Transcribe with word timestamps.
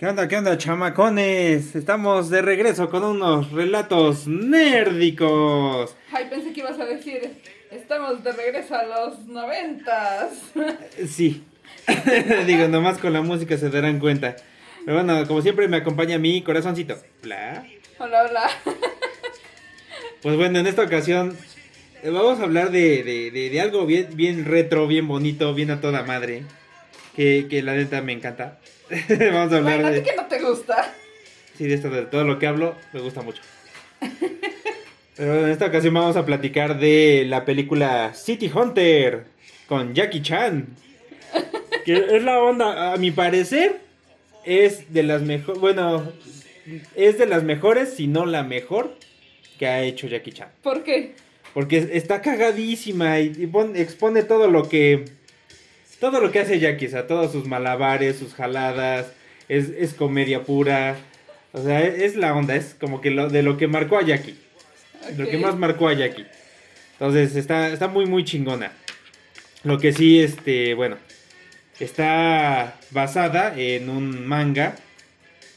¿Qué 0.00 0.06
onda, 0.06 0.26
qué 0.28 0.38
onda, 0.38 0.56
chamacones? 0.56 1.76
Estamos 1.76 2.30
de 2.30 2.40
regreso 2.40 2.88
con 2.88 3.04
unos 3.04 3.52
relatos 3.52 4.26
nérdicos. 4.26 5.94
Ay, 6.10 6.24
pensé 6.30 6.54
que 6.54 6.60
ibas 6.60 6.80
a 6.80 6.86
decir, 6.86 7.36
estamos 7.70 8.24
de 8.24 8.32
regreso 8.32 8.76
a 8.76 8.84
los 8.84 9.26
noventas. 9.26 10.38
Sí. 11.06 11.44
Digo, 12.46 12.66
nomás 12.68 12.96
con 12.96 13.12
la 13.12 13.20
música 13.20 13.58
se 13.58 13.68
darán 13.68 13.98
cuenta. 13.98 14.36
Pero 14.86 15.04
bueno, 15.04 15.28
como 15.28 15.42
siempre 15.42 15.68
me 15.68 15.76
acompaña 15.76 16.18
mi 16.18 16.40
corazoncito. 16.40 16.96
Hola. 17.22 17.66
Hola, 17.98 18.22
hola. 18.26 18.50
Pues 20.22 20.34
bueno, 20.34 20.60
en 20.60 20.66
esta 20.66 20.80
ocasión 20.80 21.36
eh, 22.02 22.08
vamos 22.08 22.40
a 22.40 22.44
hablar 22.44 22.70
de, 22.70 23.02
de, 23.02 23.30
de, 23.30 23.50
de 23.50 23.60
algo 23.60 23.84
bien, 23.84 24.08
bien 24.14 24.46
retro, 24.46 24.86
bien 24.86 25.06
bonito, 25.06 25.52
bien 25.52 25.70
a 25.70 25.82
toda 25.82 26.04
madre. 26.04 26.44
Que, 27.14 27.48
que 27.50 27.62
la 27.62 27.74
neta 27.74 28.00
me 28.00 28.14
encanta. 28.14 28.60
vamos 29.32 29.52
a 29.52 29.56
hablar 29.58 29.62
Bueno, 29.62 29.88
¿a 29.88 29.90
de... 29.92 30.02
que 30.02 30.16
no 30.16 30.26
te 30.26 30.40
gusta? 30.40 30.94
Sí, 31.56 31.66
de 31.66 31.74
esto, 31.74 31.90
de 31.90 32.02
todo 32.02 32.24
lo 32.24 32.38
que 32.38 32.46
hablo, 32.46 32.74
me 32.92 33.00
gusta 33.00 33.22
mucho. 33.22 33.42
Pero 35.16 35.44
en 35.44 35.50
esta 35.50 35.66
ocasión 35.66 35.94
vamos 35.94 36.16
a 36.16 36.24
platicar 36.24 36.78
de 36.78 37.24
la 37.26 37.44
película 37.44 38.14
City 38.14 38.50
Hunter 38.52 39.24
con 39.66 39.94
Jackie 39.94 40.22
Chan. 40.22 40.68
Que 41.84 42.16
es 42.16 42.22
la 42.22 42.38
onda, 42.40 42.92
a 42.92 42.96
mi 42.96 43.10
parecer, 43.10 43.80
es 44.44 44.92
de 44.92 45.02
las 45.02 45.22
mejores, 45.22 45.60
bueno, 45.60 46.10
es 46.94 47.18
de 47.18 47.26
las 47.26 47.42
mejores, 47.42 47.94
si 47.94 48.06
no 48.06 48.26
la 48.26 48.42
mejor 48.42 48.96
que 49.58 49.66
ha 49.66 49.82
hecho 49.82 50.06
Jackie 50.06 50.32
Chan. 50.32 50.48
¿Por 50.62 50.82
qué? 50.82 51.14
Porque 51.54 51.90
está 51.92 52.22
cagadísima 52.22 53.18
y, 53.20 53.32
y 53.36 53.46
pon- 53.46 53.76
expone 53.76 54.22
todo 54.22 54.48
lo 54.50 54.68
que. 54.68 55.04
Todo 56.00 56.20
lo 56.20 56.32
que 56.32 56.40
hace 56.40 56.58
Jackie, 56.58 56.86
o 56.86 56.90
sea, 56.90 57.06
todos 57.06 57.30
sus 57.32 57.46
malabares, 57.46 58.18
sus 58.18 58.34
jaladas. 58.34 59.12
Es, 59.48 59.68
es 59.70 59.94
comedia 59.94 60.44
pura. 60.44 60.96
O 61.52 61.62
sea, 61.62 61.80
es, 61.82 62.00
es 62.02 62.16
la 62.16 62.34
onda, 62.34 62.54
es 62.56 62.74
como 62.78 63.00
que 63.00 63.10
lo, 63.10 63.28
de 63.28 63.42
lo 63.42 63.56
que 63.56 63.66
marcó 63.66 63.98
a 63.98 64.02
Jackie. 64.02 64.38
Lo 65.16 65.28
que 65.28 65.38
más 65.38 65.56
marcó 65.56 65.88
a 65.88 65.94
Jackie. 65.94 66.26
Entonces, 66.92 67.34
está, 67.36 67.68
está 67.68 67.88
muy, 67.88 68.06
muy 68.06 68.24
chingona. 68.24 68.72
Lo 69.64 69.78
que 69.78 69.92
sí, 69.92 70.20
este, 70.20 70.74
bueno. 70.74 70.96
Está 71.80 72.76
basada 72.90 73.54
en 73.56 73.88
un 73.88 74.26
manga 74.26 74.76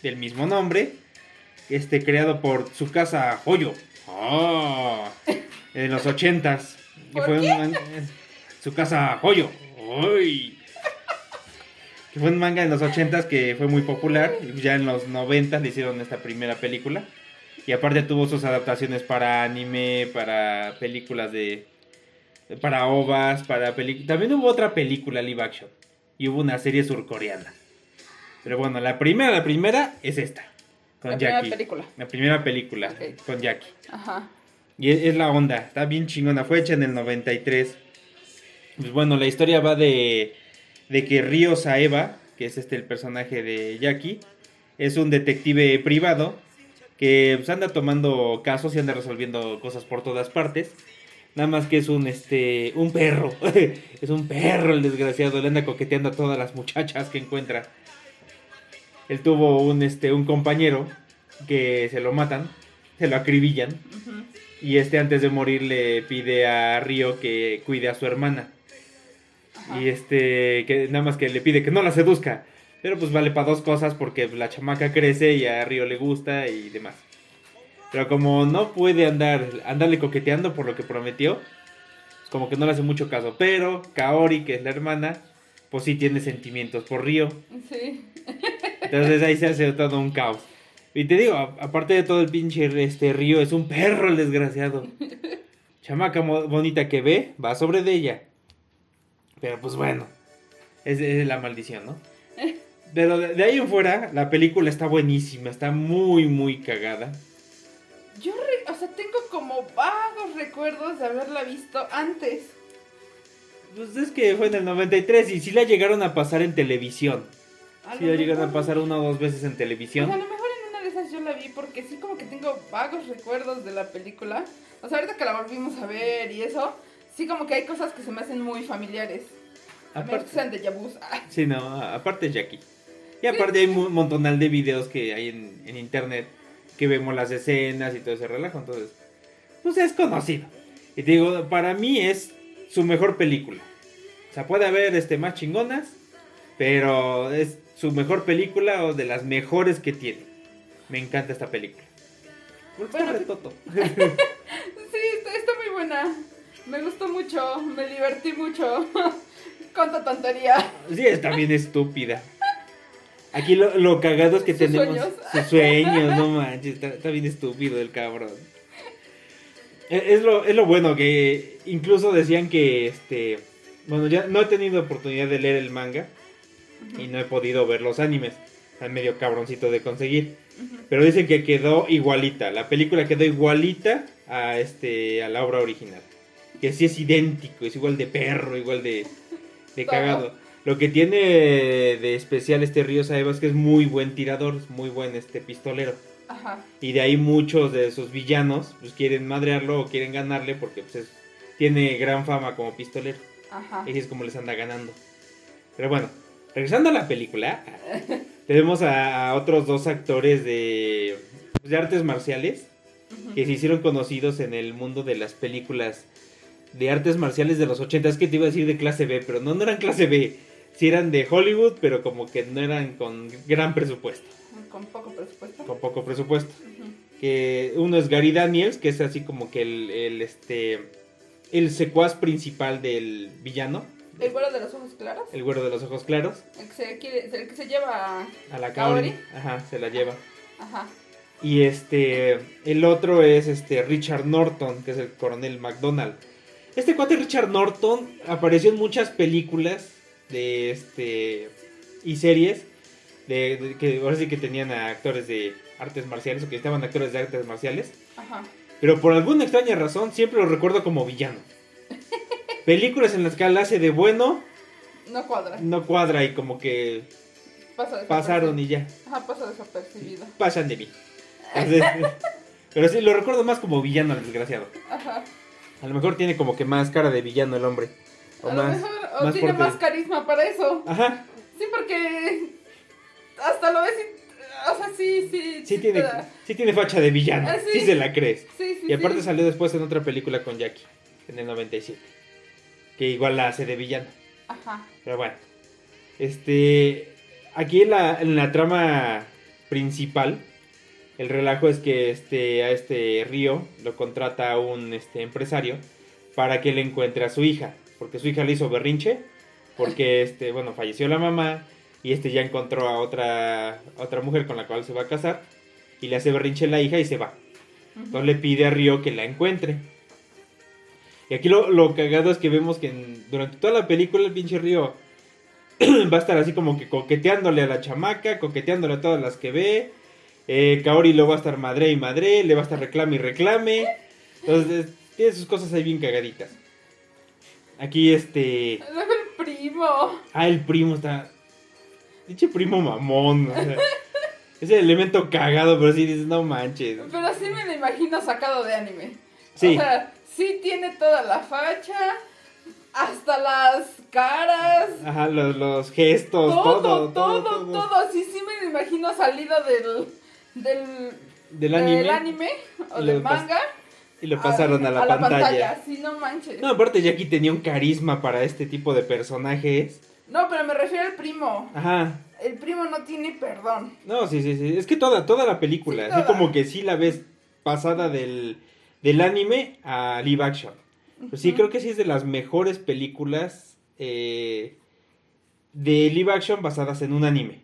del 0.02 0.16
mismo 0.18 0.48
nombre. 0.48 0.94
Este, 1.70 2.04
creado 2.04 2.42
por 2.42 2.70
Tsukasa 2.70 3.42
Hoyo. 3.46 3.74
Ah, 4.08 5.10
en 5.74 5.92
los 5.92 6.06
ochentas. 6.06 6.78
¿Por 7.12 7.26
fue 7.26 7.42
qué? 7.42 7.52
un 7.52 7.58
man- 7.58 7.74
su 8.62 8.74
casa 8.74 9.20
Hoyo. 9.22 9.50
¡Ay! 10.02 10.58
Que 12.14 12.20
fue 12.20 12.30
un 12.30 12.38
manga 12.38 12.62
en 12.64 12.70
los 12.70 12.82
ochentas 12.82 13.26
que 13.26 13.56
fue 13.58 13.68
muy 13.68 13.82
popular. 13.82 14.34
y 14.42 14.62
Ya 14.62 14.76
en 14.76 14.86
los 14.86 15.08
noventas 15.08 15.62
le 15.62 15.70
hicieron 15.70 16.00
esta 16.02 16.18
primera 16.18 16.56
película. 16.56 17.04
Y 17.66 17.72
aparte 17.72 18.04
tuvo 18.04 18.28
sus 18.28 18.44
adaptaciones 18.44 19.02
para 19.04 19.44
anime, 19.44 20.08
para 20.14 20.76
películas 20.80 21.32
de... 21.32 21.66
Para 22.62 22.86
ovas, 22.88 23.44
para 23.44 23.74
películas... 23.74 24.08
También 24.08 24.34
hubo 24.34 24.48
otra 24.48 24.74
película 24.74 25.22
live 25.22 25.42
action. 25.42 25.70
Y 26.18 26.28
hubo 26.28 26.42
una 26.42 26.60
serie 26.60 26.84
surcoreana. 26.84 27.52
Pero 28.44 28.58
bueno, 28.58 28.80
la 28.80 29.00
primera, 29.00 29.32
la 29.32 29.44
primera 29.44 29.96
es 30.04 30.18
esta. 30.18 30.46
Con 31.02 31.12
La 31.12 31.18
primera 31.18 31.38
Jackie. 31.40 31.50
película. 31.52 31.86
La 31.98 32.08
primera 32.08 32.44
película 32.44 32.94
con 33.26 33.42
Jackie. 33.42 33.68
Ajá. 33.90 34.30
Y 34.78 34.92
es, 34.92 35.04
es 35.04 35.16
la 35.16 35.30
onda, 35.30 35.58
está 35.58 35.86
bien 35.86 36.08
chingona, 36.08 36.44
fue 36.44 36.60
hecha 36.60 36.74
en 36.74 36.84
el 36.84 36.94
93. 36.94 37.78
Pues 38.78 38.92
bueno, 38.92 39.18
la 39.18 39.28
historia 39.28 39.60
va 39.60 39.76
de, 39.76 40.36
de 40.90 41.06
que 41.06 41.22
Ryo 41.22 41.56
Saeva, 41.56 42.18
que 42.38 42.46
es 42.46 42.58
este 42.58 42.76
el 42.76 42.84
personaje 42.84 43.44
de 43.44 43.78
Jackie, 43.80 44.20
es 44.78 44.98
un 44.98 45.10
detective 45.10 45.78
privado 45.80 46.36
que 46.98 47.36
pues, 47.38 47.50
anda 47.50 47.70
tomando 47.70 48.42
casos 48.44 48.76
y 48.76 48.80
anda 48.80 48.94
resolviendo 48.94 49.60
cosas 49.60 49.86
por 49.86 50.04
todas 50.04 50.30
partes. 50.30 50.72
Nada 51.36 51.48
más 51.48 51.68
que 51.68 51.78
es 51.78 51.90
un 51.90 52.08
este 52.08 52.74
un 52.76 52.92
perro. 52.92 53.34
es 54.02 54.10
un 54.10 54.28
perro 54.28 54.74
el 54.74 54.82
desgraciado, 54.82 55.42
le 55.42 55.48
anda 55.48 55.66
coqueteando 55.66 56.10
a 56.10 56.14
todas 56.14 56.38
las 56.38 56.56
muchachas 56.56 57.10
que 57.10 57.18
encuentra. 57.18 57.64
Él 59.10 59.20
tuvo 59.20 59.62
un 59.62 59.84
este 59.84 60.14
un 60.14 60.26
compañero 60.26 60.88
que 61.48 61.90
se 61.90 62.00
lo 62.00 62.14
matan, 62.14 62.50
se 62.98 63.08
lo 63.08 63.16
acribillan. 63.16 63.70
Y 64.62 64.78
este 64.78 64.98
antes 64.98 65.22
de 65.22 65.30
morir 65.30 65.64
le 65.64 66.04
pide 66.04 66.48
a 66.48 66.80
Río 66.80 67.20
que 67.20 67.62
cuide 67.66 67.90
a 67.90 67.96
su 67.96 68.06
hermana. 68.06 68.53
Ajá. 69.70 69.82
Y 69.82 69.90
este, 69.90 70.66
que 70.66 70.88
nada 70.90 71.04
más 71.04 71.18
que 71.18 71.30
le 71.30 71.42
pide 71.42 71.64
que 71.64 71.72
no 71.72 71.82
la 71.82 71.92
seduzca. 71.92 72.46
Pero 72.82 72.98
pues 73.00 73.12
vale 73.12 73.32
para 73.32 73.48
dos 73.48 73.62
cosas 73.62 73.94
porque 73.94 74.28
la 74.28 74.50
chamaca 74.50 74.92
crece 74.92 75.34
y 75.34 75.46
a 75.46 75.64
Río 75.64 75.86
le 75.86 75.96
gusta 75.98 76.48
y 76.48 76.70
demás. 76.70 76.96
Pero 77.92 78.10
como 78.10 78.46
no 78.46 78.74
puede 78.74 79.06
andar, 79.06 79.48
andarle 79.66 80.00
coqueteando 80.00 80.54
por 80.54 80.66
lo 80.66 80.76
que 80.76 80.84
prometió, 80.84 81.36
pues 81.36 82.30
como 82.30 82.50
que 82.50 82.58
no 82.58 82.66
le 82.66 82.74
hace 82.74 82.82
mucho 82.82 83.10
caso. 83.10 83.36
Pero 83.38 83.84
Kaori, 83.94 84.44
que 84.44 84.56
es 84.56 84.64
la 84.64 84.72
hermana, 84.72 85.22
pues 85.70 85.86
sí 85.86 85.96
tiene 85.96 86.20
sentimientos 86.20 86.84
por 86.84 87.06
Río. 87.06 87.30
Sí. 87.70 88.06
Entonces 88.82 89.24
ahí 89.24 89.38
se 89.38 89.48
hace 89.48 89.72
todo 89.72 90.00
un 90.00 90.12
caos. 90.12 90.40
Y 90.94 91.06
te 91.06 91.18
digo, 91.18 91.36
aparte 91.36 91.96
de 91.96 92.04
todo 92.04 92.22
el 92.22 92.30
pinche 92.30 92.66
este 92.84 93.14
río, 93.14 93.42
es 93.42 93.52
un 93.52 93.68
perro 93.68 94.10
el 94.10 94.18
desgraciado. 94.18 94.88
Chamaca 95.82 96.22
bonita 96.22 96.88
que 96.88 97.02
ve, 97.02 97.34
va 97.44 97.56
sobre 97.56 97.82
de 97.82 97.94
ella. 97.94 98.24
Pero 99.44 99.60
pues 99.60 99.76
bueno, 99.76 100.08
es, 100.86 101.02
es 101.02 101.28
la 101.28 101.38
maldición, 101.38 101.86
¿no? 101.86 101.98
Pero 102.94 103.18
de, 103.18 103.34
de 103.36 103.44
ahí 103.44 103.58
en 103.58 103.68
fuera, 103.68 104.10
la 104.14 104.30
película 104.30 104.70
está 104.70 104.88
buenísima, 104.88 105.50
está 105.50 105.70
muy, 105.72 106.28
muy 106.28 106.62
cagada. 106.62 107.12
Yo, 108.22 108.32
re- 108.32 108.72
o 108.72 108.76
sea, 108.78 108.88
tengo 108.88 109.18
como 109.30 109.64
vagos 109.76 110.34
recuerdos 110.38 111.00
de 111.00 111.06
haberla 111.08 111.44
visto 111.44 111.86
antes. 111.92 112.44
Pues 113.76 113.98
es 113.98 114.12
que 114.12 114.34
fue 114.38 114.48
en 114.48 114.54
el 114.56 114.64
93 114.66 115.30
y 115.32 115.42
sí 115.42 115.52
la 115.52 115.64
llegaron 115.64 116.04
a 116.04 116.14
pasar 116.14 116.42
en 116.42 116.56
televisión. 116.56 117.26
A 117.86 117.98
Sí 117.98 118.06
la 118.06 118.16
llegaron 118.16 118.50
a 118.50 118.54
pasar 118.54 118.78
una 118.78 118.98
o 118.98 119.04
dos 119.04 119.20
veces 119.20 119.42
en 119.44 119.50
Pues 119.50 119.58
televisión. 119.58 120.10
a 120.10 120.16
lo 120.16 120.24
mejor 120.24 120.48
en 120.64 120.70
una 120.70 120.82
de 120.84 120.88
esas 120.88 121.12
yo 121.12 121.20
la 121.20 121.34
vi 121.34 121.50
porque 121.50 121.84
sí 121.84 121.98
como 121.98 122.18
que 122.18 122.24
tengo 122.26 122.58
vagos 122.72 123.08
recuerdos 123.10 123.66
de 123.66 123.72
la 123.72 123.92
película. 123.92 124.46
O 124.82 124.88
sea, 124.88 125.00
ahorita 125.00 125.18
que 125.18 125.26
la 125.26 125.42
volvimos 125.42 125.78
a 125.82 125.86
ver 125.88 126.32
y 126.32 126.44
eso, 126.44 126.76
sí 127.16 127.28
como 127.28 127.46
que 127.48 127.56
hay 127.56 127.66
cosas 127.66 127.94
que 127.94 128.04
se 128.04 128.12
me 128.12 128.22
hacen 128.22 128.42
muy 128.42 128.64
familiares. 128.64 129.22
A 129.94 130.00
menos 130.00 130.10
Aparte- 130.14 130.26
que 130.26 130.32
sean 130.36 130.52
de 130.52 130.62
Yabus. 130.62 130.94
Sí, 131.30 131.46
no, 131.46 131.58
a- 131.58 131.96
aparte 131.96 132.32
Jackie. 132.32 132.60
Y 133.22 133.28
aparte 133.28 133.60
hay 133.60 133.68
un 133.68 133.94
montonal 133.94 134.38
de 134.40 134.50
videos 134.50 134.88
que 134.88 135.14
hay 135.14 135.30
en, 135.30 135.62
en 135.66 135.78
internet 135.78 136.28
que 136.78 136.88
vemos 136.88 137.14
las 137.16 137.32
escenas 137.32 137.96
y 137.96 138.00
todo 138.00 138.16
ese 138.16 138.28
relajo. 138.28 138.58
Entonces, 138.60 138.90
pues 139.62 139.78
es 139.78 139.94
conocido. 139.94 140.46
Y 140.96 141.04
te 141.04 141.12
digo, 141.12 141.48
para 141.48 141.74
mí 141.74 142.00
es 142.00 142.32
su 142.70 142.84
mejor 142.84 143.16
película. 143.16 143.62
O 144.30 144.34
sea, 144.34 144.46
puede 144.48 144.66
haber 144.66 144.96
este, 144.96 145.18
más 145.18 145.36
chingonas, 145.36 145.88
pero 146.58 147.32
es 147.34 147.58
su 147.76 147.92
mejor 147.92 148.26
película 148.26 148.84
o 148.84 148.94
de 148.94 149.06
las 149.06 149.24
mejores 149.24 149.80
que 149.80 149.94
tiene. 149.94 150.22
Me 150.90 151.00
encanta 151.00 151.32
esta 151.34 151.48
película. 151.48 151.84
Bueno. 152.92 153.14
Sí, 153.76 155.00
está, 155.18 155.36
está 155.36 155.52
muy 155.64 155.72
buena. 155.74 156.16
Me 156.66 156.82
gustó 156.82 157.08
mucho, 157.10 157.62
me 157.62 157.88
divertí 157.88 158.34
mucho. 158.34 158.86
Cuánta 159.76 160.04
tontería. 160.04 160.72
Sí, 160.94 161.06
está 161.06 161.36
bien 161.36 161.52
estúpida. 161.52 162.22
Aquí 163.34 163.56
lo, 163.56 163.76
lo 163.78 164.00
cagado 164.00 164.38
es 164.38 164.44
que 164.44 164.52
Sus 164.54 164.60
tenemos 164.60 164.88
sueños. 164.98 165.14
sus 165.32 165.44
sueños, 165.48 166.18
no 166.18 166.30
manches, 166.30 166.76
está, 166.76 166.88
está 166.90 167.10
bien 167.10 167.26
estúpido 167.26 167.82
el 167.82 167.90
cabrón. 167.90 168.30
Es, 169.90 170.04
es 170.06 170.22
lo, 170.22 170.46
es 170.46 170.56
lo 170.56 170.66
bueno 170.68 170.96
que 170.96 171.58
incluso 171.66 172.12
decían 172.12 172.48
que 172.50 172.88
este 172.88 173.40
bueno, 173.88 174.08
ya 174.08 174.28
no 174.28 174.42
he 174.42 174.46
tenido 174.46 174.82
oportunidad 174.82 175.28
de 175.28 175.40
leer 175.40 175.56
el 175.58 175.72
manga 175.72 176.08
y 176.98 177.08
no 177.08 177.20
he 177.20 177.26
podido 177.26 177.66
ver 177.66 177.82
los 177.82 178.00
animes. 178.00 178.34
Están 178.74 178.94
medio 178.94 179.18
cabroncito 179.18 179.72
de 179.72 179.82
conseguir. 179.82 180.36
Pero 180.88 181.04
dicen 181.04 181.26
que 181.28 181.44
quedó 181.44 181.88
igualita. 181.90 182.52
La 182.52 182.70
película 182.70 183.08
quedó 183.08 183.24
igualita 183.24 184.06
a 184.28 184.60
este 184.60 185.24
a 185.24 185.30
la 185.30 185.44
obra 185.44 185.60
original. 185.60 186.02
Que 186.64 186.72
sí 186.72 186.86
es 186.86 186.98
idéntico, 186.98 187.66
es 187.66 187.76
igual 187.76 187.98
de 187.98 188.08
perro, 188.08 188.56
igual 188.56 188.82
de, 188.84 189.06
de 189.76 189.86
cagado. 189.86 190.32
Lo 190.64 190.78
que 190.78 190.88
tiene 190.88 191.18
de 191.18 192.16
especial 192.16 192.64
este 192.64 192.84
Río 192.84 193.04
Saeva 193.04 193.32
es 193.32 193.42
que 193.42 193.48
es 193.48 193.54
muy 193.54 193.84
buen 193.84 194.16
tirador, 194.16 194.56
es 194.56 194.70
muy 194.70 194.90
buen 194.90 195.14
este 195.18 195.42
pistolero. 195.42 195.94
Ajá. 196.30 196.64
Y 196.80 196.94
de 196.94 197.02
ahí 197.02 197.18
muchos 197.18 197.74
de 197.74 197.92
sus 197.92 198.14
villanos 198.14 198.76
pues 198.80 198.94
quieren 198.94 199.28
madrearlo 199.28 199.82
o 199.82 199.88
quieren 199.88 200.14
ganarle 200.14 200.56
porque 200.56 200.84
pues 200.84 200.96
es- 200.96 201.10
tiene 201.58 201.98
gran 201.98 202.26
fama 202.26 202.56
como 202.56 202.78
pistolero. 202.78 203.18
Ajá. 203.52 203.84
Y 203.86 203.98
es 203.98 204.08
como 204.08 204.24
les 204.24 204.38
anda 204.38 204.54
ganando. 204.54 204.94
Pero 205.76 205.90
bueno, 205.90 206.10
regresando 206.56 206.92
a 206.92 206.94
la 206.94 207.10
película, 207.10 207.62
tenemos 208.48 208.82
a, 208.84 209.32
a 209.32 209.36
otros 209.36 209.68
dos 209.68 209.86
actores 209.88 210.46
de, 210.46 211.18
pues, 211.60 211.70
de 211.72 211.78
artes 211.78 212.06
marciales 212.06 212.68
que 213.36 213.46
se 213.46 213.52
hicieron 213.52 213.82
conocidos 213.82 214.40
en 214.40 214.54
el 214.54 214.74
mundo 214.74 215.04
de 215.04 215.16
las 215.16 215.34
películas 215.34 216.06
de 216.74 216.90
artes 216.90 217.18
marciales 217.18 217.58
de 217.58 217.66
los 217.66 217.80
80. 217.80 218.10
Es 218.10 218.18
que 218.18 218.28
te 218.28 218.36
iba 218.38 218.46
a 218.46 218.50
decir 218.50 218.66
de 218.66 218.78
clase 218.78 219.06
B, 219.06 219.22
pero 219.26 219.40
no, 219.40 219.54
no 219.54 219.64
eran 219.64 219.78
clase 219.78 220.06
B. 220.08 220.38
sí 220.76 220.88
eran 220.88 221.12
de 221.12 221.28
Hollywood, 221.30 221.74
pero 221.80 222.02
como 222.04 222.26
que 222.32 222.44
no 222.46 222.62
eran 222.62 222.96
con 222.98 223.30
gran 223.48 223.74
presupuesto. 223.74 224.28
Con 224.72 224.86
poco 224.86 225.12
presupuesto. 225.12 225.64
Con 225.66 225.80
poco 225.80 226.04
presupuesto. 226.04 226.52
Que 227.20 227.74
uno 227.76 227.98
es 227.98 228.10
Gary 228.10 228.32
Daniels, 228.32 228.78
que 228.78 228.90
es 228.90 229.00
así 229.02 229.22
como 229.22 229.50
que 229.50 229.62
el, 229.62 229.90
el, 229.92 230.22
este 230.22 230.80
el 231.52 231.70
secuaz 231.72 232.16
principal 232.16 232.82
del 232.82 233.30
villano, 233.44 233.86
El 234.20 234.32
güero 234.32 234.52
de 234.52 234.60
los 234.60 234.74
ojos 234.74 234.90
claros. 234.98 235.24
el 235.32 235.44
güero 235.44 235.64
de 235.64 235.70
los 235.70 235.84
ojos 235.84 236.04
claros, 236.04 236.44
El 236.60 236.68
que 236.68 236.74
se, 236.74 236.98
quiere, 236.98 237.26
el 237.26 237.48
que 237.48 237.56
se 237.56 237.68
lleva. 237.68 238.26
a 238.52 238.58
la. 238.60 238.74
Kaori, 238.74 239.14
ajá, 239.36 239.60
se 239.70 239.78
la 239.80 239.90
lleva. 239.90 240.14
Ajá. 240.60 240.88
Y 241.44 241.62
este, 241.64 242.40
el 242.66 242.84
otro 242.86 243.22
es 243.22 243.48
este 243.48 243.84
Richard 243.84 244.26
Norton, 244.26 244.82
que 244.84 244.92
es 244.92 244.98
el 244.98 245.10
coronel 245.12 245.60
McDonald. 245.60 246.16
Este 246.76 246.96
cuate 246.96 247.16
Richard 247.16 247.50
Norton 247.50 248.10
apareció 248.28 248.72
en 248.72 248.78
muchas 248.78 249.10
películas 249.10 249.90
de 250.30 250.72
este 250.72 251.50
y 252.04 252.16
series 252.18 252.64
de, 253.28 253.58
de- 253.58 253.78
que 253.78 254.00
ahora 254.02 254.16
sí 254.16 254.28
que 254.28 254.38
tenían 254.38 254.72
a 254.72 254.88
actores 254.88 255.28
de 255.28 255.56
artes 255.80 256.08
marciales 256.08 256.44
o 256.44 256.50
que 256.50 256.56
estaban 256.56 256.84
actores 256.84 257.14
de 257.14 257.20
artes 257.20 257.46
marciales, 257.46 257.92
Ajá. 258.18 258.44
pero 258.82 259.00
por 259.00 259.14
alguna 259.14 259.44
extraña 259.44 259.76
razón 259.76 260.12
siempre 260.14 260.40
lo 260.40 260.48
recuerdo 260.48 260.84
como 260.84 261.06
villano. 261.06 261.38
Películas 262.66 263.14
en 263.14 263.24
las 263.24 263.36
que 263.36 263.44
él 263.46 263.58
hace 263.58 263.78
de 263.80 263.90
bueno 263.92 264.44
No 265.12 265.28
cuadra. 265.28 265.58
no 265.62 265.86
cuadra 265.86 266.24
y 266.24 266.34
como 266.34 266.58
que 266.58 267.04
Pasa 267.76 268.08
pasaron 268.08 268.58
y 268.60 268.68
ya. 268.68 268.88
Ajá, 269.08 269.26
pasa 269.28 269.50
desapercibido. 269.50 270.26
pasan 270.38 270.68
de 270.68 270.78
mí. 270.78 270.90
Entonces, 271.56 271.84
pero 272.74 272.90
sí, 272.90 273.02
lo 273.02 273.14
recuerdo 273.14 273.44
más 273.44 273.60
como 273.60 273.82
villano, 273.82 274.14
el 274.16 274.24
desgraciado. 274.24 274.68
Ajá. 274.90 275.24
A 275.84 275.88
lo 275.88 275.94
mejor 275.94 276.16
tiene 276.16 276.38
como 276.38 276.56
que 276.56 276.64
más 276.64 276.90
cara 276.92 277.12
de 277.12 277.22
villano 277.22 277.58
el 277.58 277.66
hombre. 277.66 277.90
O 278.42 278.50
A 278.50 278.54
lo 278.54 278.64
mejor. 278.64 278.90
O 279.20 279.26
más 279.26 279.34
tiene 279.34 279.54
más 279.54 279.76
carisma 279.76 280.26
para 280.26 280.44
eso. 280.44 280.82
Ajá, 280.88 281.26
Sí, 281.58 281.66
porque. 281.70 282.50
Hasta 283.44 283.72
lo 283.72 283.82
ves 283.82 283.92
y. 284.00 284.24
O 284.72 284.78
sea, 284.78 284.90
sí, 284.96 285.28
sí. 285.30 285.64
sí 285.66 285.78
tiene, 285.80 286.06
sí 286.48 286.56
tiene 286.56 286.72
facha 286.72 287.02
de 287.02 287.12
villano. 287.12 287.50
Ah, 287.50 287.58
sí. 287.60 287.80
sí. 287.80 287.86
se 287.86 287.96
la 287.96 288.14
crees. 288.14 288.48
Sí, 288.58 288.78
sí. 288.80 288.88
Y 288.88 288.94
aparte 288.94 289.22
salió 289.22 289.44
después 289.44 289.74
en 289.74 289.82
otra 289.82 290.02
película 290.02 290.42
con 290.42 290.58
Jackie, 290.58 290.84
en 291.28 291.40
el 291.40 291.46
97. 291.46 292.00
Que 292.98 293.10
igual 293.10 293.36
la 293.36 293.50
hace 293.50 293.66
de 293.66 293.76
villano. 293.76 294.08
Ajá. 294.48 294.88
Pero 295.04 295.18
bueno. 295.18 295.34
Este. 296.18 297.14
Aquí 297.56 297.82
en 297.82 297.90
la, 297.90 298.22
en 298.22 298.38
la 298.38 298.54
trama 298.54 299.26
principal. 299.68 300.40
El 301.18 301.30
relajo 301.30 301.70
es 301.70 301.78
que 301.80 302.10
este, 302.10 302.64
a 302.64 302.72
este 302.72 303.26
Río 303.30 303.68
lo 303.84 303.96
contrata 303.96 304.58
un 304.58 304.94
este, 304.94 305.22
empresario 305.22 305.76
para 306.36 306.62
que 306.62 306.72
le 306.74 306.82
encuentre 306.82 307.24
a 307.26 307.30
su 307.30 307.44
hija. 307.44 307.76
Porque 308.00 308.20
su 308.20 308.28
hija 308.28 308.44
le 308.44 308.54
hizo 308.54 308.70
berrinche. 308.70 309.20
Porque 309.78 310.22
este, 310.24 310.52
bueno, 310.52 310.74
falleció 310.74 311.08
la 311.08 311.20
mamá. 311.20 311.68
Y 312.02 312.14
este 312.14 312.32
ya 312.32 312.42
encontró 312.42 312.90
a 312.90 313.00
otra, 313.00 313.70
a 313.76 313.82
otra 313.98 314.22
mujer 314.22 314.46
con 314.46 314.58
la 314.58 314.66
cual 314.68 314.84
se 314.84 314.94
va 314.94 315.04
a 315.04 315.08
casar. 315.08 315.42
Y 316.02 316.08
le 316.08 316.16
hace 316.16 316.32
berrinche 316.32 316.66
a 316.66 316.70
la 316.70 316.82
hija 316.82 317.00
y 317.00 317.06
se 317.06 317.18
va. 317.18 317.34
Entonces 317.96 318.26
le 318.26 318.36
pide 318.36 318.66
a 318.66 318.72
Río 318.72 319.02
que 319.04 319.12
la 319.12 319.24
encuentre. 319.24 319.78
Y 321.30 321.36
aquí 321.36 321.48
lo, 321.48 321.70
lo 321.70 321.96
cagado 321.96 322.32
es 322.32 322.38
que 322.38 322.50
vemos 322.50 322.78
que 322.80 322.88
en- 322.88 323.24
durante 323.32 323.58
toda 323.58 323.72
la 323.74 323.88
película 323.88 324.26
el 324.26 324.34
pinche 324.34 324.58
Río 324.60 324.94
va 326.12 326.18
a 326.18 326.20
estar 326.20 326.38
así 326.38 326.54
como 326.54 326.78
que 326.78 326.90
coqueteándole 326.90 327.62
a 327.62 327.68
la 327.68 327.82
chamaca, 327.82 328.40
coqueteándole 328.40 328.96
a 328.96 329.02
todas 329.02 329.22
las 329.22 329.38
que 329.38 329.52
ve. 329.52 329.92
Eh, 330.48 330.82
Kaori 330.84 331.14
lo 331.14 331.28
va 331.28 331.36
a 331.36 331.38
estar 331.38 331.58
madre 331.58 331.90
y 331.90 331.96
madre, 331.96 332.44
le 332.44 332.54
va 332.54 332.62
a 332.62 332.64
estar 332.64 332.80
reclame 332.80 333.16
y 333.16 333.20
reclame. 333.20 333.88
Entonces 334.42 334.88
tiene 335.16 335.32
sus 335.32 335.46
cosas 335.46 335.72
ahí 335.74 335.84
bien 335.84 336.00
cagaditas. 336.00 336.50
Aquí 337.80 338.14
este... 338.14 338.80
Luego 338.92 339.12
el 339.40 339.46
primo. 339.46 340.20
Ah, 340.34 340.48
el 340.48 340.60
primo 340.62 340.96
está... 340.96 341.30
Diche 342.28 342.48
primo 342.48 342.82
mamón. 342.82 343.52
o 343.52 343.54
sea, 343.54 343.78
ese 344.62 344.80
elemento 344.80 345.30
cagado, 345.30 345.78
pero 345.78 345.92
sí 345.92 346.06
dices, 346.06 346.26
no 346.26 346.44
manches. 346.44 347.00
Pero 347.12 347.34
sí 347.34 347.46
me 347.54 347.66
lo 347.66 347.74
imagino 347.74 348.22
sacado 348.22 348.64
de 348.64 348.74
anime. 348.74 349.12
Sí. 349.56 349.76
O 349.76 349.80
sea, 349.80 350.14
sí 350.36 350.60
tiene 350.62 350.96
toda 350.96 351.22
la 351.24 351.40
facha. 351.40 352.16
Hasta 352.94 353.40
las 353.40 353.88
caras. 354.12 354.90
Ajá, 355.04 355.28
los, 355.28 355.56
los 355.56 355.92
gestos, 355.92 356.54
Todo, 356.54 356.82
todo, 356.82 357.10
todo, 357.10 357.66
todo, 357.66 358.12
Sí, 358.12 358.24
sí 358.24 358.40
me 358.46 358.62
lo 358.62 358.70
imagino 358.70 359.14
salido 359.16 359.56
del. 359.64 360.08
Del, 360.56 361.12
Del 361.52 361.76
anime. 361.76 362.10
anime 362.10 362.50
o 362.92 363.02
del 363.02 363.22
manga. 363.22 363.60
Y 364.22 364.28
lo 364.28 364.42
pasaron 364.42 364.86
a, 364.86 364.92
la, 364.92 365.06
pantalla. 365.20 365.82
Sí, 365.86 366.00
no 366.02 366.18
manches. 366.18 366.62
No, 366.62 366.70
aparte 366.70 367.02
Jackie 367.02 367.26
tenía 367.26 367.52
un 367.52 367.60
carisma 367.60 368.22
para 368.22 368.44
este 368.44 368.66
tipo 368.66 368.94
de 368.94 369.04
personajes. 369.04 370.00
No, 370.30 370.48
pero 370.50 370.64
me 370.64 370.74
refiero 370.74 371.06
al 371.06 371.16
primo. 371.16 371.70
Ajá. 371.76 372.20
El 372.42 372.54
primo 372.54 372.86
no 372.86 373.04
tiene 373.04 373.34
perdón. 373.34 373.94
No, 374.06 374.28
sí, 374.28 374.42
sí, 374.42 374.56
sí. 374.56 374.78
Es 374.78 374.88
que 374.88 374.96
toda, 374.96 375.26
toda 375.26 375.46
la 375.46 375.60
película, 375.60 376.06
Sí, 376.06 376.12
así 376.12 376.22
toda. 376.24 376.28
como 376.40 376.52
que 376.54 376.64
sí 376.64 376.82
la 376.82 376.96
ves 376.96 377.24
pasada 377.64 378.08
del, 378.10 378.58
del 379.02 379.20
anime 379.22 379.80
a 379.84 380.22
live 380.24 380.44
action. 380.44 380.74
Pues 381.30 381.42
sí, 381.42 381.54
creo 381.54 381.70
que 381.70 381.80
sí 381.82 381.90
es 381.90 381.98
de 381.98 382.06
las 382.06 382.24
mejores 382.26 382.80
películas 382.80 383.78
eh, 383.98 384.78
de 385.74 386.10
live 386.10 386.32
action 386.32 386.62
basadas 386.62 387.02
en 387.02 387.14
un 387.14 387.26
anime. 387.26 387.64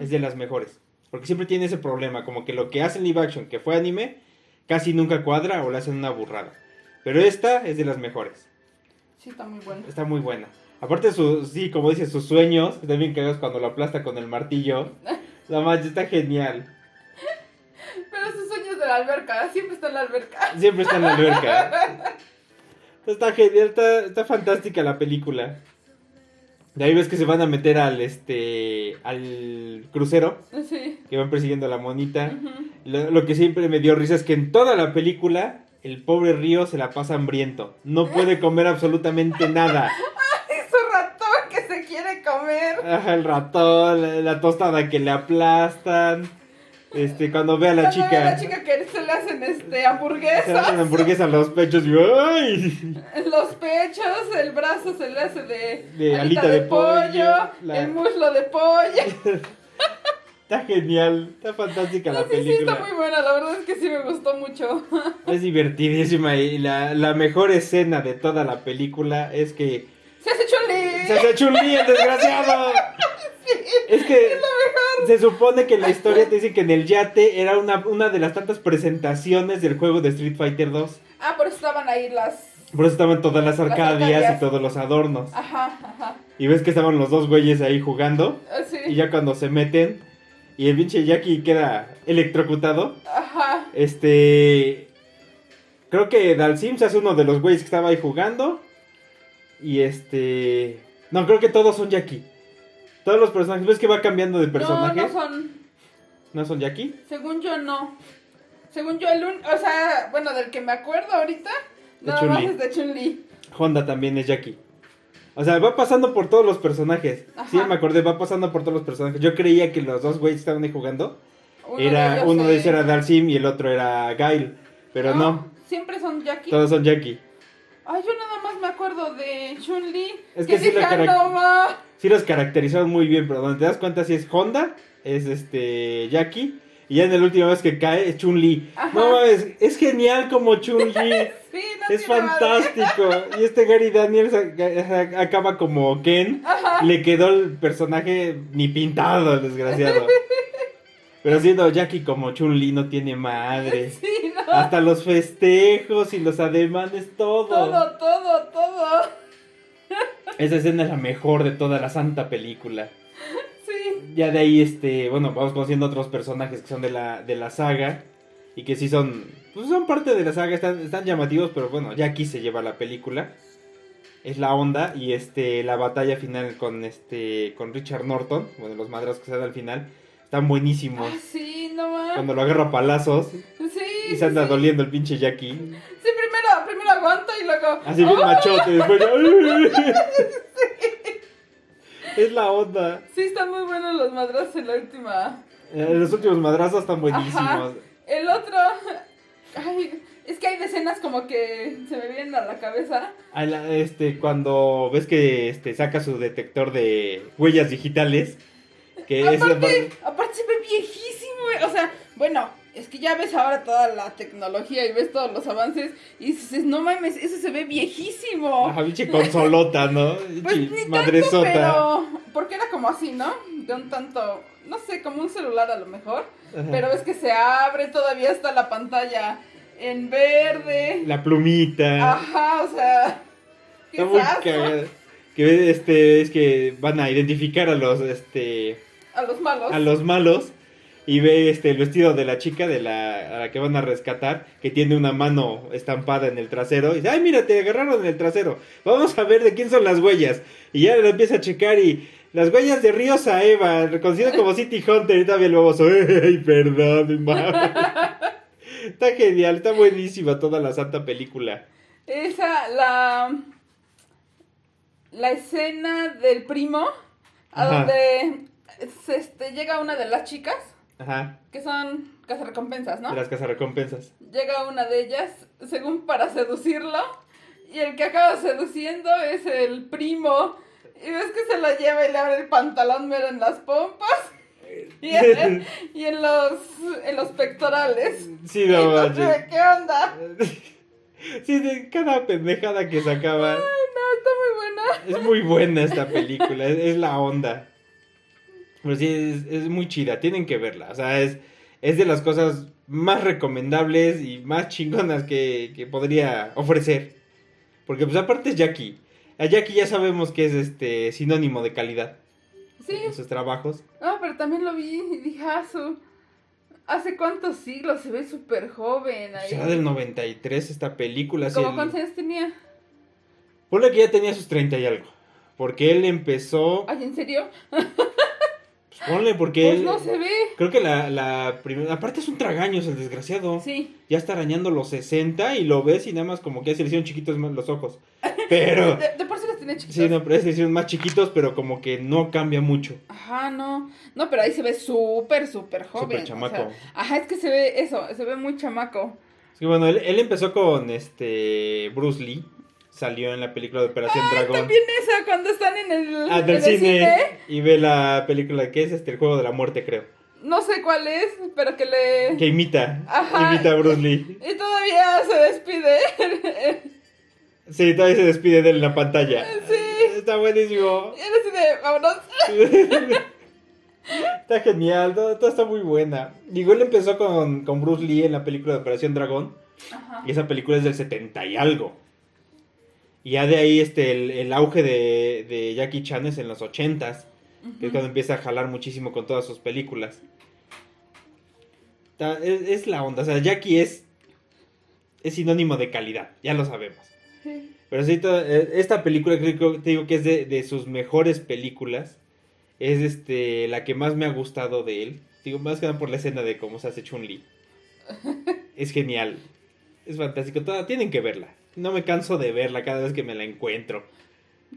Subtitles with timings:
[0.00, 0.80] Es de las mejores.
[1.14, 3.76] Porque siempre tiene ese problema, como que lo que hace en live action, que fue
[3.76, 4.16] anime,
[4.66, 6.52] casi nunca cuadra o le hacen una burrada.
[7.04, 8.48] Pero esta es de las mejores.
[9.18, 9.86] Sí, está muy bueno.
[9.86, 10.48] Está muy buena.
[10.80, 14.26] Aparte, su, sí, como dice, sus sueños, están bien cagados cuando lo aplasta con el
[14.26, 14.90] martillo.
[15.48, 16.66] La mancha está genial.
[18.10, 20.58] Pero sus sueños de la alberca, siempre está en la alberca.
[20.58, 22.16] Siempre está en la alberca.
[23.06, 25.60] Está genial, está, está fantástica la película.
[26.74, 30.38] De ahí ves que se van a meter al este al crucero,
[30.68, 30.98] Sí.
[31.08, 32.32] que van persiguiendo a la monita.
[32.84, 36.32] Lo, lo que siempre me dio risa es que en toda la película el pobre
[36.32, 37.76] Río se la pasa hambriento.
[37.84, 39.90] No puede comer absolutamente nada.
[40.48, 42.92] Es su ratón que se quiere comer.
[42.92, 46.28] Ajá, el ratón, la, la tostada que le aplastan.
[46.94, 49.42] Este, cuando ve a la Cuando ve chica, a la chica que se le hacen
[49.42, 50.48] este se le hamburguesas.
[50.56, 52.94] hacen hamburguesa a los pechos y ¡ay!
[53.30, 58.32] Los pechos, el brazo se le hace de, De alita de pollo, la- el muslo
[58.32, 59.04] de pollo.
[60.44, 62.72] Está genial, está fantástica No, la sí, sí, película.
[62.74, 64.84] está muy buena, la verdad es que sí me gustó mucho.
[65.26, 69.86] Es divertidísima y la, la mejor escena de toda la película es que
[70.22, 71.06] Se hace chuli.
[71.06, 72.72] se hace chulí el desgraciado.
[73.88, 74.38] Es que
[75.06, 78.08] se supone que en la historia te dice que en el yate era una, una
[78.08, 81.00] de las tantas presentaciones del juego de Street Fighter 2.
[81.20, 82.34] Ah, por eso estaban ahí las.
[82.74, 85.32] Por eso estaban todas las Las arcadias y todos los adornos.
[85.32, 86.16] Ajá, ajá.
[86.38, 88.40] Y ves que estaban los dos güeyes ahí jugando.
[88.50, 88.78] Así.
[88.86, 90.00] Y ya cuando se meten
[90.56, 92.96] y el pinche Jackie queda electrocutado.
[93.06, 93.66] Ajá.
[93.74, 94.88] Este.
[95.90, 98.60] Creo que Dalsim se hace uno de los güeyes que estaba ahí jugando.
[99.62, 100.80] Y este.
[101.10, 102.24] No, creo que todos son Jackie.
[103.04, 103.66] Todos los personajes.
[103.66, 105.00] ¿Ves que va cambiando de No, personaje?
[105.00, 105.52] no son.
[106.32, 106.94] ¿No son Jackie?
[107.08, 107.96] Según yo, no.
[108.70, 109.34] Según yo, el un...
[109.44, 111.50] O sea, bueno, del que me acuerdo ahorita,
[112.00, 112.50] De nada más Chun-Li.
[112.52, 113.24] es de Chun-Li.
[113.56, 114.58] Honda también es Jackie.
[115.36, 117.26] O sea, va pasando por todos los personajes.
[117.36, 117.48] Ajá.
[117.50, 119.20] Sí, me acordé, va pasando por todos los personajes.
[119.20, 121.18] Yo creía que los dos güeyes estaban ahí jugando.
[121.68, 124.56] Uno de era, ellos uno de ellos era Dalsim y el otro era Gail.
[124.92, 126.50] Pero no, Siempre son Jackie.
[126.50, 127.18] todos son Jackie.
[127.86, 130.06] Ay, yo nada más me acuerdo de Chun-Li.
[130.34, 131.76] Es que que sí "Ah, carac- no, ma".
[131.98, 134.74] Sí los caracterizaron muy bien, pero donde te das cuenta si es Honda,
[135.04, 136.60] es este Jackie.
[136.88, 138.70] Y ya en la última vez que cae es Chun-Li.
[138.92, 140.92] No mames, es genial como Chun-Li.
[141.54, 142.22] Sí, no es madre.
[142.26, 143.10] fantástico.
[143.40, 144.34] Y este Gary Daniels
[145.16, 146.42] acaba como Ken.
[146.82, 150.04] Le quedó el personaje ni pintado, desgraciado.
[151.24, 153.90] Pero siendo Jackie como Chun-Li no tiene madre.
[154.00, 154.52] Sí, no.
[154.52, 157.48] Hasta los festejos y los ademanes, todo.
[157.48, 158.86] Todo, todo, todo.
[160.36, 162.90] Esa escena es la mejor de toda la santa película.
[163.66, 164.12] Sí.
[164.14, 167.48] Ya de ahí, este, bueno, vamos conociendo otros personajes que son de la, de la
[167.48, 168.04] saga.
[168.54, 171.92] Y que sí son, pues son parte de la saga, están, están llamativos, pero bueno,
[172.04, 173.32] aquí se lleva la película.
[174.24, 178.90] Es la onda y este, la batalla final con este, con Richard Norton, bueno, los
[178.90, 179.88] madrazos que se dan al final,
[180.24, 181.10] están buenísimos.
[181.12, 182.14] Ah, sí, no más.
[182.14, 183.28] Cuando lo agarra a palazos
[183.58, 184.12] Sí.
[184.12, 184.50] y se anda sí, sí.
[184.54, 185.50] doliendo el pinche Jackie.
[185.52, 185.58] Sí,
[186.18, 187.80] primero, primero aguanta y luego.
[187.84, 188.22] Así bien ¡Oh!
[188.24, 189.10] machote, después ya-
[192.16, 193.02] Es la onda.
[193.14, 195.42] Sí, están muy buenos los madrazos en la última.
[195.72, 197.40] Eh, Los últimos madrazos están buenísimos.
[197.42, 197.72] Ajá.
[198.06, 198.56] El otro.
[199.56, 203.12] Ay, es que hay decenas como que se me vienen a la cabeza.
[203.70, 208.38] Este, cuando ves que este, saca su detector de huellas digitales,
[209.06, 211.50] que es la Aparte, parte- aparte se ve viejísimo.
[211.60, 211.64] eh.
[211.64, 215.46] O sea, bueno, es que ya ves ahora toda la tecnología y ves todos los
[215.46, 218.68] avances y dices, no mames, eso se ve viejísimo.
[218.68, 220.16] Ajá, pinche consolota, ¿no?
[220.42, 221.52] Pues ni tanto, madresota.
[221.52, 223.32] pero porque era como así, ¿no?
[223.58, 226.66] De un tanto, no sé, como un celular a lo mejor, Ajá.
[226.70, 229.38] pero es que se abre todavía está la pantalla
[229.78, 231.02] en verde.
[231.06, 232.12] La plumita.
[232.12, 233.22] Ajá, o sea,
[233.92, 234.84] qué Está muy cagada.
[235.36, 238.80] Que este, es que van a identificar a los, este,
[239.14, 239.72] a los malos.
[239.72, 240.52] a los malos
[241.06, 243.80] y ve este el vestido de la chica de la a la que van a
[243.82, 248.00] rescatar que tiene una mano estampada en el trasero y dice, "Ay, mira, te agarraron
[248.00, 248.58] en el trasero.
[248.84, 250.40] Vamos a ver de quién son las huellas."
[250.72, 254.82] Y ya lo empieza a checar y las huellas de Río Saeva, reconocido como City
[254.86, 257.42] Hunter y todavía el baboso, "Ey, perdón, mami."
[258.84, 261.64] Está genial, está buenísima toda la santa película.
[262.06, 263.34] Esa, la.
[265.12, 266.86] La escena del primo,
[267.52, 267.78] a Ajá.
[267.78, 268.40] donde
[268.78, 270.56] este, llega una de las chicas,
[270.98, 273.10] Ajá, que son cazarrecompensas, ¿no?
[273.10, 274.12] de las cazarrecompensas.
[274.32, 275.30] Llega una de ellas,
[275.68, 277.02] según para seducirlo,
[277.72, 280.56] y el que acaba seduciendo es el primo.
[281.04, 284.08] Y ves que se la lleva y le abre el pantalón mero en las pompas.
[285.00, 286.52] Y en, y en los,
[287.04, 288.28] en los pectorales.
[288.46, 289.44] Sí, no manches.
[289.46, 290.16] ¿Qué onda?
[291.44, 293.54] Sí, de cada pendejada que sacaba.
[293.54, 295.18] Ay, no, está muy buena.
[295.18, 297.68] Es muy buena esta película, es, es la onda.
[298.84, 300.90] Pero sí, es, es muy chida, tienen que verla.
[300.90, 301.38] O sea, es,
[301.82, 307.16] es de las cosas más recomendables y más chingonas que, que podría ofrecer.
[307.86, 308.98] Porque pues aparte es Jackie.
[309.38, 312.18] A Jackie ya sabemos que es este sinónimo de calidad
[312.86, 313.82] Sí, en sus trabajos.
[314.00, 315.96] no, pero también lo vi y dije, ah, su...
[316.86, 318.02] ¿Hace cuántos siglos?
[318.02, 319.48] Se ve súper joven ahí.
[319.48, 321.50] Será del 93 esta película.
[321.50, 322.52] ¿Cómo el- cuántos años tenía?
[323.70, 325.06] Ponle que ya tenía sus 30 y algo.
[325.56, 326.84] Porque él empezó...
[326.88, 327.48] Ay, ¿en serio?
[329.08, 330.30] ponle porque Pues no se ve.
[330.56, 331.94] Creo que la, la primera...
[331.94, 333.60] Aparte es un tragaños el desgraciado.
[333.60, 333.96] Sí.
[334.08, 336.82] Ya está arañando los 60 y lo ves y nada más como que ya se
[336.82, 337.98] le hicieron chiquitos más los ojos.
[338.48, 338.96] Pero...
[338.96, 340.02] De, de por sí los tenía chiquitos.
[340.02, 342.94] Sí, no, pero se hicieron más chiquitos, pero como que no cambia mucho.
[343.08, 343.90] Ajá, no.
[344.14, 346.08] No, pero ahí se ve súper, súper joven.
[346.10, 346.56] Súper o chamaco.
[346.56, 349.16] sea, ajá, es que se ve eso, se ve muy chamaco.
[349.58, 352.44] Sí, bueno, él, él empezó con este Bruce Lee.
[352.94, 354.56] Salió en la película de Operación Dragón.
[354.56, 358.84] También esa, cuando están en el, Ah, del el cine, Y ve la película que
[358.84, 360.04] es este, el juego de la muerte, creo.
[360.42, 362.36] No sé cuál es, pero que le...
[362.36, 363.02] Que imita.
[363.08, 363.52] Ajá.
[363.52, 364.38] Imita a Bruce Lee.
[364.40, 365.98] Y todavía se despide.
[367.70, 369.42] Sí, todavía se despide de él en la pantalla.
[369.66, 369.74] Sí.
[370.18, 371.14] Está buenísimo.
[371.16, 372.16] Y él así de, vámonos.
[374.42, 376.34] está genial, todo, todo está muy buena.
[376.46, 379.56] Digo, él empezó con, con Bruce Lee en la película de Operación Dragón.
[379.90, 380.22] Ajá.
[380.26, 382.03] Y esa película es del 70 y algo.
[383.24, 386.60] Y ya de ahí este, el, el auge de, de Jackie Chan es en los
[386.60, 387.24] 80s.
[387.80, 390.20] Que es cuando empieza a jalar muchísimo con todas sus películas.
[392.18, 393.22] Es, es la onda.
[393.22, 394.04] O sea, Jackie es,
[395.22, 396.30] es sinónimo de calidad.
[396.42, 396.98] Ya lo sabemos.
[397.42, 397.70] Sí.
[397.90, 401.40] Pero sí, eh, esta película creo que te digo que es de, de sus mejores
[401.40, 402.18] películas.
[402.80, 405.20] Es este la que más me ha gustado de él.
[405.44, 407.42] Digo, más que nada por la escena de cómo se hace Chun-Li.
[408.76, 409.36] Es genial.
[410.04, 410.60] Es fantástico.
[410.62, 411.54] Toda- tienen que verla.
[411.76, 414.04] No me canso de verla cada vez que me la encuentro.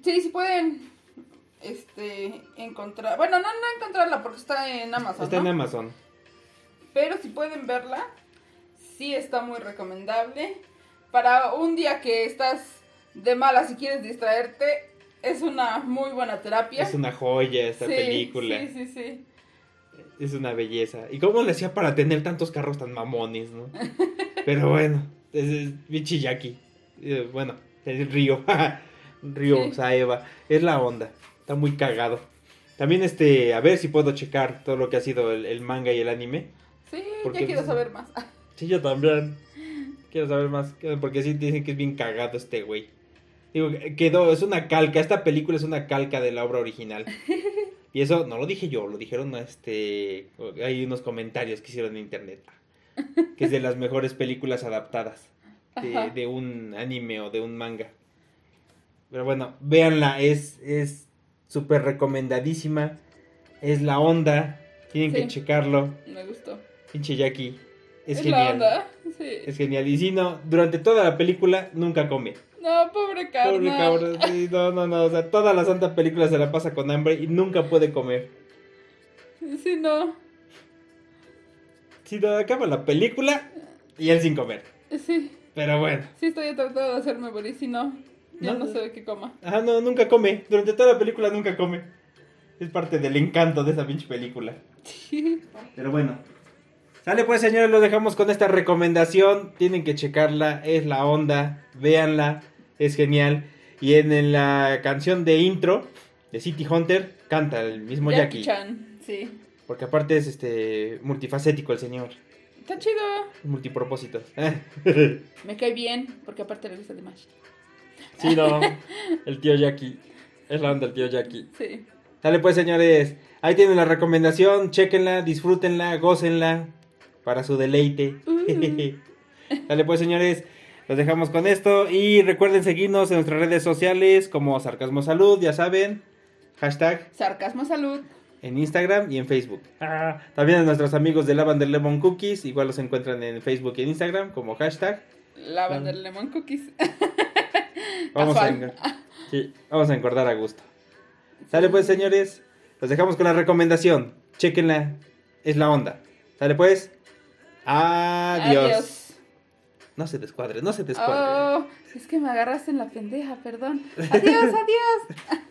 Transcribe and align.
Sí, 0.04 0.22
sí 0.22 0.30
pueden 0.30 0.90
este 1.62 2.42
encontrar. 2.56 3.18
Bueno, 3.18 3.40
no, 3.40 3.48
no 3.48 3.68
encontrarla 3.78 4.22
porque 4.24 4.38
está 4.38 4.70
en 4.70 4.94
Amazon. 4.94 5.24
Está 5.24 5.38
en. 5.38 5.48
Amazon. 5.48 5.92
Pero 6.94 7.18
si 7.22 7.30
pueden 7.30 7.68
verla, 7.68 8.06
sí 8.98 9.14
está 9.14 9.42
muy 9.42 9.60
recomendable. 9.60 10.58
Para 11.12 11.54
un 11.54 11.76
día 11.76 12.02
que 12.02 12.26
estás 12.26 12.82
de 13.14 13.36
mala 13.36 13.68
si 13.68 13.76
quieres 13.76 14.04
distraerte. 14.04 14.66
Es 15.24 15.42
una 15.42 15.80
muy 15.80 16.12
buena 16.12 16.42
terapia. 16.42 16.84
Es 16.84 16.94
una 16.94 17.12
joya 17.12 17.68
esta 17.68 17.88
Sí, 17.88 17.92
película. 17.94 18.60
Sí, 18.60 18.68
sí, 18.74 18.88
sí. 18.88 19.26
Es 20.20 20.34
una 20.34 20.54
belleza. 20.54 21.08
¿Y 21.12 21.20
cómo 21.20 21.42
le 21.42 21.52
hacía 21.52 21.74
para 21.74 21.96
tener 21.96 22.22
tantos 22.24 22.52
carros 22.52 22.78
tan 22.78 22.94
mamones, 22.94 23.52
no? 23.52 23.68
Pero 24.46 24.70
bueno, 24.70 25.06
es, 25.34 25.44
es 25.44 25.88
bichi 25.90 26.20
Jackie. 26.20 26.60
Eh, 27.02 27.28
bueno, 27.32 27.56
es 27.86 28.12
Río. 28.12 28.44
Río 29.24 29.64
Sí. 29.66 29.74
Saeva. 29.74 30.26
Es 30.50 30.64
la 30.64 30.80
onda. 30.80 31.12
Está 31.40 31.56
muy 31.56 31.76
cagado. 31.76 32.20
También 32.78 33.04
este, 33.04 33.54
a 33.54 33.60
ver 33.62 33.78
si 33.78 33.88
puedo 33.88 34.14
checar 34.14 34.64
todo 34.64 34.76
lo 34.76 34.90
que 34.90 34.98
ha 34.98 35.02
sido 35.02 35.32
el, 35.32 35.46
el 35.46 35.62
manga 35.62 35.92
y 35.94 36.00
el 36.00 36.10
anime. 36.10 36.48
Sí, 36.92 37.04
Porque 37.24 37.42
ya 37.42 37.46
quiero 37.48 37.62
pues- 37.62 37.68
saber 37.68 37.92
más. 37.92 38.12
Sí, 38.56 38.66
yo 38.68 38.82
también. 38.82 39.38
Quiero 40.12 40.28
saber 40.28 40.50
más. 40.50 40.74
Porque 41.00 41.22
sí 41.22 41.34
dicen 41.34 41.64
que 41.64 41.72
es 41.72 41.78
bien 41.78 41.96
cagado 41.96 42.38
este 42.38 42.64
güey. 42.64 42.88
Digo, 43.54 43.70
quedó, 43.96 44.34
es 44.34 44.42
una 44.42 44.68
calca. 44.68 45.00
Esta 45.00 45.24
película 45.24 45.58
es 45.58 45.64
una 45.64 45.86
calca 45.86 46.22
de 46.22 46.32
la 46.32 46.44
obra 46.44 46.60
original. 46.60 47.06
Y 47.94 48.02
eso 48.02 48.28
no 48.28 48.38
lo 48.38 48.46
dije 48.46 48.70
yo, 48.70 48.86
lo 48.86 48.98
dijeron 48.98 49.34
este. 49.36 50.28
Hay 50.64 50.84
unos 50.86 51.02
comentarios 51.02 51.62
que 51.62 51.70
hicieron 51.72 51.96
en 51.96 52.04
internet. 52.04 52.44
Que 53.38 53.46
es 53.46 53.50
de 53.52 53.60
las 53.60 53.76
mejores 53.78 54.14
películas 54.14 54.64
adaptadas 54.64 55.28
de, 55.82 56.28
un 56.28 56.74
anime 56.78 57.22
o 57.22 57.30
de 57.30 57.42
un 57.42 57.58
manga. 57.58 57.90
Pero 59.12 59.24
bueno, 59.26 59.54
véanla, 59.62 60.20
es 60.22 60.60
es 60.62 61.08
súper 61.48 61.84
recomendadísima. 61.84 62.98
Es 63.62 63.82
la 63.82 64.00
onda. 64.00 64.60
Tienen 64.92 65.14
que 65.14 65.22
Sí. 65.24 65.28
checarlo. 65.28 65.94
Me 66.08 66.24
gustó. 66.26 66.60
Pinche 66.92 67.16
Jackie. 67.16 67.58
Es, 68.06 68.18
Es, 68.20 68.24
genial. 68.24 68.46
la 68.46 68.52
onda. 68.54 68.88
Sí. 69.18 69.30
Es 69.46 69.58
genial. 69.58 69.88
Y 69.88 69.98
si 69.98 70.12
no, 70.12 70.40
durante 70.46 70.80
toda 70.80 71.04
la 71.04 71.18
película 71.18 71.70
nunca 71.74 72.08
come. 72.08 72.34
No, 72.62 72.92
pobre 72.92 73.30
carnal. 73.30 73.56
Pobre 73.56 73.70
cabrón. 73.70 74.18
Sí, 74.28 74.48
no, 74.52 74.72
no, 74.72 74.88
no. 74.88 75.04
O 75.06 75.10
sea, 75.10 75.30
toda 75.32 75.54
la 75.54 75.64
santa 75.66 75.96
película 75.96 76.28
se 76.28 76.38
la 76.38 76.52
pasa 76.52 76.74
con 76.74 76.92
hambre 76.92 77.16
y 77.16 77.28
nunca 77.28 77.64
puede 77.70 77.92
comer. 77.92 78.30
Sí, 79.64 79.78
no. 79.78 80.16
Si 82.04 82.20
no 82.20 82.38
acaba 82.38 82.68
la 82.68 82.86
película 82.86 83.50
y 83.98 84.10
él 84.10 84.22
sin 84.22 84.36
comer. 84.36 84.64
Sí. 85.06 85.32
Pero 85.58 85.80
bueno. 85.80 86.04
Sí, 86.20 86.28
estoy 86.28 86.54
tratando 86.54 86.94
de 86.94 87.00
hacerme 87.00 87.32
morir. 87.32 87.56
Si 87.60 87.68
no, 87.68 87.92
ya 88.40 88.54
No, 88.54 88.60
no, 88.60 88.68
sé 88.68 88.78
de 88.78 88.92
qué 88.92 89.04
coma. 89.04 89.34
Ajá, 89.42 89.62
no, 89.62 89.82
nunca 89.82 90.08
come. 90.08 90.44
Durante 90.48 90.74
toda 90.74 90.94
la 90.94 91.00
película 91.00 91.32
nunca 91.32 91.58
come. 91.58 91.82
Es 92.60 92.70
parte 92.70 93.00
del 93.00 93.18
encanto 93.18 93.64
de 93.64 93.72
esa 93.72 93.88
pinche 93.88 94.08
película. 94.08 94.54
Pero 95.76 95.90
bueno. 95.90 96.20
Sale 97.04 97.24
pues 97.24 97.42
señores, 97.42 97.72
lo 97.72 97.80
dejamos 97.80 98.16
con 98.16 98.30
esta 98.30 98.48
recomendación. 98.48 99.54
Tienen 99.58 99.84
que 99.84 99.96
checarla, 99.96 100.62
es 100.64 100.86
la 100.86 101.04
onda, 101.06 101.66
véanla, 101.74 102.44
es 102.78 102.96
genial. 102.96 103.46
Y 103.82 103.96
en, 103.96 104.12
en 104.12 104.34
la 104.34 104.82
canción 104.84 105.26
de 105.26 105.38
intro 105.38 105.88
de 106.32 106.40
City 106.40 106.68
Hunter 106.70 107.16
canta 107.30 107.64
el 107.64 107.82
mismo 107.82 108.12
Jackie. 108.12 108.44
Jackie-chan. 108.44 109.00
Sí. 109.04 109.32
Porque 109.66 109.86
aparte 109.86 110.18
es 110.18 110.28
este 110.28 111.00
multifacético 111.02 111.74
el 111.74 111.80
señor, 111.80 112.10
Está 112.68 112.80
chido. 112.80 113.00
multipropósitos. 113.46 114.24
Me 115.46 115.56
cae 115.56 115.74
bien, 115.74 116.20
porque 116.26 116.42
aparte 116.42 116.68
le 116.68 116.76
gusta 116.76 116.94
de 116.94 117.02
más. 117.02 117.26
sí, 118.18 118.36
no, 118.36 118.60
el 119.26 119.40
tío 119.40 119.56
Jackie. 119.56 119.98
Es 120.50 120.60
la 120.60 120.74
onda 120.74 120.88
el 120.88 120.94
tío 120.94 121.08
Jackie. 121.08 121.48
Sí. 121.58 121.86
Dale 122.22 122.40
pues 122.40 122.56
señores, 122.56 123.16
ahí 123.40 123.56
tienen 123.56 123.78
la 123.78 123.86
recomendación, 123.86 124.72
chequenla, 124.72 125.22
disfrútenla, 125.22 125.96
gócenla 125.96 126.68
para 127.24 127.46
su 127.46 127.56
deleite. 127.56 128.18
Dale 129.70 129.86
pues 129.86 130.02
señores, 130.02 130.44
los 130.90 130.98
dejamos 130.98 131.30
con 131.30 131.48
esto 131.48 131.90
y 131.90 132.22
recuerden 132.22 132.66
seguirnos 132.66 133.10
en 133.12 133.16
nuestras 133.16 133.40
redes 133.40 133.64
sociales 133.64 134.28
como 134.28 134.60
Sarcasmo 134.60 135.04
Salud, 135.04 135.40
ya 135.40 135.54
saben, 135.54 136.04
hashtag 136.60 137.08
Sarcasmo 137.14 137.64
salud. 137.64 138.02
En 138.42 138.58
Instagram 138.58 139.12
y 139.12 139.18
en 139.18 139.28
Facebook. 139.28 139.62
Ah, 139.80 140.20
también 140.36 140.60
a 140.60 140.64
nuestros 140.64 140.94
amigos 140.94 141.26
de 141.26 141.36
Lavender 141.36 141.70
Lemon 141.70 142.00
Cookies, 142.00 142.46
igual 142.46 142.68
los 142.68 142.80
encuentran 142.80 143.22
en 143.24 143.42
Facebook 143.42 143.74
y 143.78 143.84
en 143.84 143.90
Instagram 143.90 144.32
como 144.32 144.56
hashtag. 144.56 145.02
Lavender 145.38 145.96
lemon 145.96 146.28
cookies. 146.28 146.62
Vamos 148.14 148.36
a, 148.36 148.50
sí, 149.30 149.54
vamos 149.70 149.90
a 149.92 149.94
engordar 149.94 150.28
a 150.28 150.34
gusto. 150.34 150.64
Sale 151.52 151.70
pues, 151.70 151.86
señores. 151.86 152.42
Los 152.82 152.90
dejamos 152.90 153.16
con 153.16 153.26
la 153.26 153.34
recomendación. 153.34 154.16
Chequenla. 154.38 154.96
Es 155.44 155.56
la 155.56 155.70
onda. 155.70 156.00
Sale 156.40 156.56
pues. 156.56 156.92
Adiós. 157.66 159.14
No 159.96 160.08
se 160.08 160.18
descuadre, 160.18 160.62
no 160.62 160.74
se 160.74 160.84
descuadre. 160.84 161.64
Oh, 161.64 161.68
es 161.96 162.08
que 162.08 162.20
me 162.20 162.30
agarraste 162.30 162.72
en 162.72 162.78
la 162.78 162.90
pendeja, 162.90 163.36
perdón. 163.44 163.84
Adiós, 163.98 164.44
adiós. 164.44 165.42